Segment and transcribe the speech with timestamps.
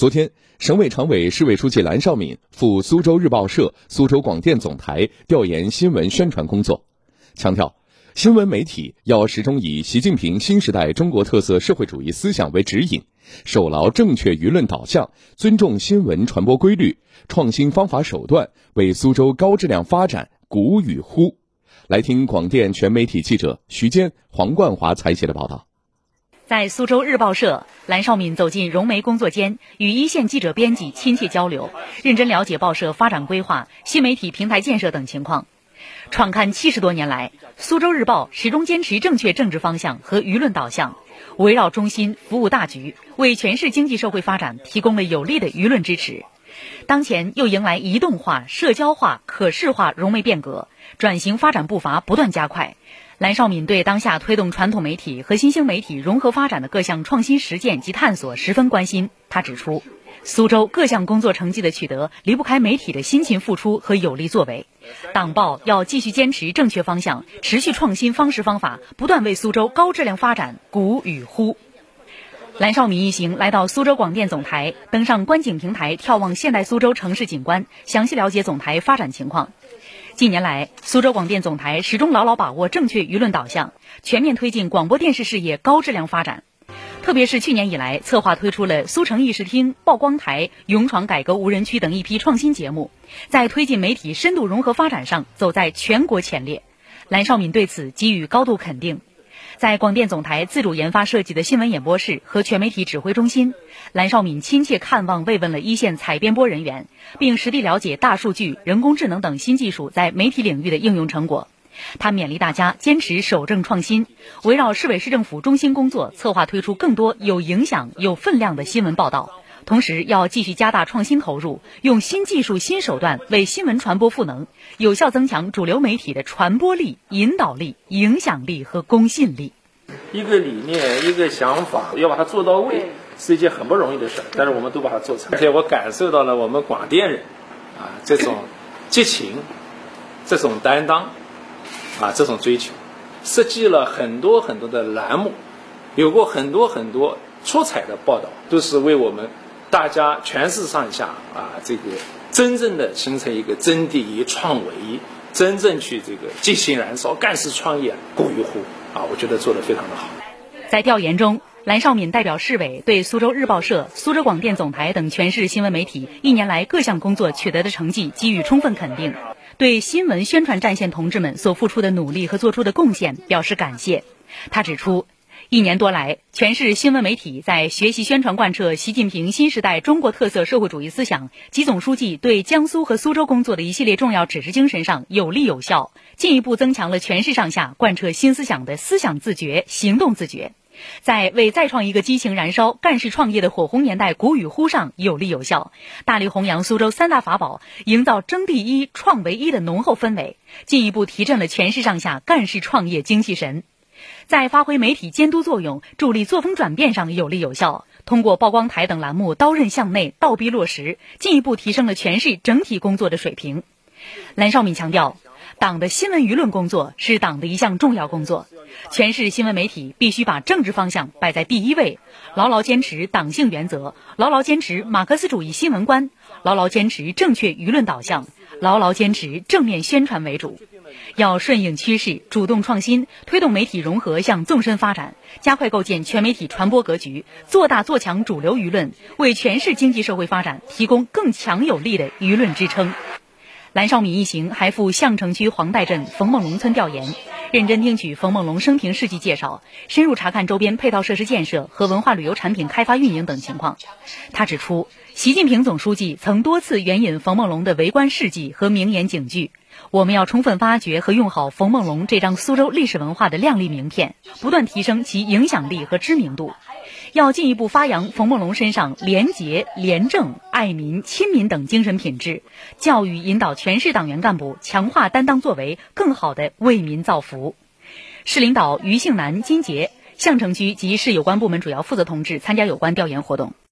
[0.00, 6.86] 昨天，省委常委、市委书记蓝绍敏赴苏州日报社、苏州广电总台调研新闻宣传工作，
[7.34, 7.76] 强调，
[8.14, 13.02] 新闻媒体要始终以习近平新时代中国特色社会主义思想为指引，
[13.44, 16.96] 守牢正确舆论导向，尊重新闻传播规律，
[17.28, 21.36] 创新方法手段，为苏州高质量发展鼓与呼。
[21.88, 25.66] 来听广电全媒体记者徐坚、黄冠华采写的报道。
[26.50, 31.70] 在苏州日报社，蓝绍敏走进融媒工作间，与一线记者编辑亲切交流，
[32.02, 35.46] 认真了解报社发展规划、新媒体平台建设等情况。
[36.10, 40.96] 创刊七十多年来，苏州日报始终坚持正确政治方向和舆论导向，
[41.36, 46.24] 围绕中心服务大局，为全市经济社会发展提供了有力的舆论支持。
[46.88, 50.66] 当前又迎来移动化、社交化、可视化融媒变革，
[50.98, 52.74] 转型发展步伐不断加快。
[53.20, 59.10] 蓝绍敏对当下推动传统媒体和新兴媒体融合发展的各项创新实践及探索十分关心。
[59.28, 59.82] 他指出，
[60.24, 64.64] 苏州各项工作成绩的取得离不开媒体的辛勤付出和有力作为。
[65.12, 71.58] 党报要继续坚持正确方向，持续创新方式方法，不断为苏州高质量发展鼓与呼。
[72.56, 79.52] 蓝绍敏一行来到苏州广电总台，登上观景平台，眺望现代苏州城市景观，详细了解总台发展情况。
[80.20, 86.42] 近年来，苏州广电总台始终牢牢把握正确舆论导向，全面推进广播电视事业高质量发展。
[87.00, 92.90] 特别是去年以来，策划推出了苏城议事厅、曝光台、勇闯改革无人区等一批创新节目，
[93.30, 96.64] 在推进媒体深度融合发展上走在全国前列。
[97.08, 99.00] 蓝绍敏对此给予高度肯定。
[99.56, 103.54] 在广电总台自主研发设计的新闻演播室和全媒体指挥中心，
[103.92, 106.86] 蓝绍敏亲切看望慰问了一线采编播人员，
[107.18, 111.48] 并实地了解大数据、人工智能等新技术在媒体领域的应用成果。
[111.98, 114.06] 他勉励大家坚持守正创新，
[114.42, 119.30] 围绕市委市政府中心工作，策划推出更多有影响、有分量的新闻报道。
[119.66, 124.46] 同时，要继续加大创新投入，用新技术、新手段为新闻传播赋能，
[124.78, 129.52] 有效增强主流媒体的传播力、引导力、影响力和公信力。
[130.12, 134.22] 一个理念、一个想法，要把它做到位，是一件很不容易的事。
[134.36, 137.22] 但是我们都把它做成，而且我感受到了我们广电人
[137.78, 138.36] 啊这种
[138.88, 139.34] 激情、
[140.26, 141.10] 这种担当
[142.00, 142.72] 啊这种追求，
[143.22, 145.32] 设计了很多很多的栏目，
[145.96, 149.28] 有过很多很多出彩的报道，都是为我们。
[149.70, 151.82] 大家全市上下啊，这个
[152.32, 154.98] 真正的形成一个真第一创伟一，
[155.32, 158.58] 真正去这个激情燃烧、干事创业、鼓与呼
[158.98, 160.08] 啊，我觉得做得非常的好。
[160.68, 169.14] 在调研中，蓝绍敏代表市委对苏州日报社、苏州广电总台等全市新闻媒体一年来各项工作取得的成绩给予充分肯定，
[169.56, 174.02] 对新闻宣传战线同志们所付出的努力和做出的贡献表示感谢。
[174.50, 175.06] 他指出。
[175.52, 190.52] 一年多来，全市新闻媒体在学习宣传贯彻习近平新时代中国特色社会主义思想及总书记对江苏和苏州工作的一系列重要指示精神上有力有效，进一步增强了全市上下贯彻新思想的思想自觉、行动自觉，
[191.00, 195.72] 在为再创一个激情燃烧、干事创业的火红年代鼓与呼上有力有效，
[196.04, 203.64] 大力弘扬苏州三大法宝，营造争第一、创唯一的浓厚氛围，进一步提振了全市上下干事创业精气神。
[204.26, 213.62] 在发挥媒体监督作用、助力作风转变上有力有效，通过曝光台等栏目刀刃向内、倒逼落实，进一步提升了全市整体工作的水平。
[214.34, 215.18] 蓝绍敏强调，
[215.58, 218.46] 党的新闻舆论工作是党的一项重要工作，
[218.90, 221.98] 全市新闻媒体必须把政治方向摆在第一位，
[222.34, 226.08] 牢牢坚持党性原则，牢牢坚持马克思主义新闻观，
[226.42, 228.26] 牢牢坚持正确舆论导向，
[228.60, 230.58] 牢牢坚持正面宣传为主。
[231.16, 242.92] 要顺应趋势，主动创新，推动媒体融合向纵深发展，加快构建全媒体传播格局，做大做强主流舆论，为全市经济社会发展提供更强有力的舆论支撑。
[243.72, 247.14] 蓝绍敏一行还赴相城区黄岱镇冯梦龙村调研，
[247.52, 253.78] 认真听取冯梦龙生平事迹介绍，深入查看周边配套设施建设和文化旅游产品开发运营等情况。
[254.32, 259.52] 他指出，习近平总书记曾多次援引冯梦龙的为官事迹和名言警句。
[259.90, 266.52] 我们要充分发掘和用好冯梦龙这张苏州历史文化的亮丽名片，不断提升其影响力和知名度。
[267.12, 272.42] 要进一步发扬冯梦龙身上廉洁、廉政、爱民、亲民等精神品质，
[272.78, 277.56] 教育引导全市党员干部强化担当作为，更好地为民造福。
[278.24, 283.54] 市领导于庆南、金杰、相城区及市有关部门主要负责同志参加有关调研活动。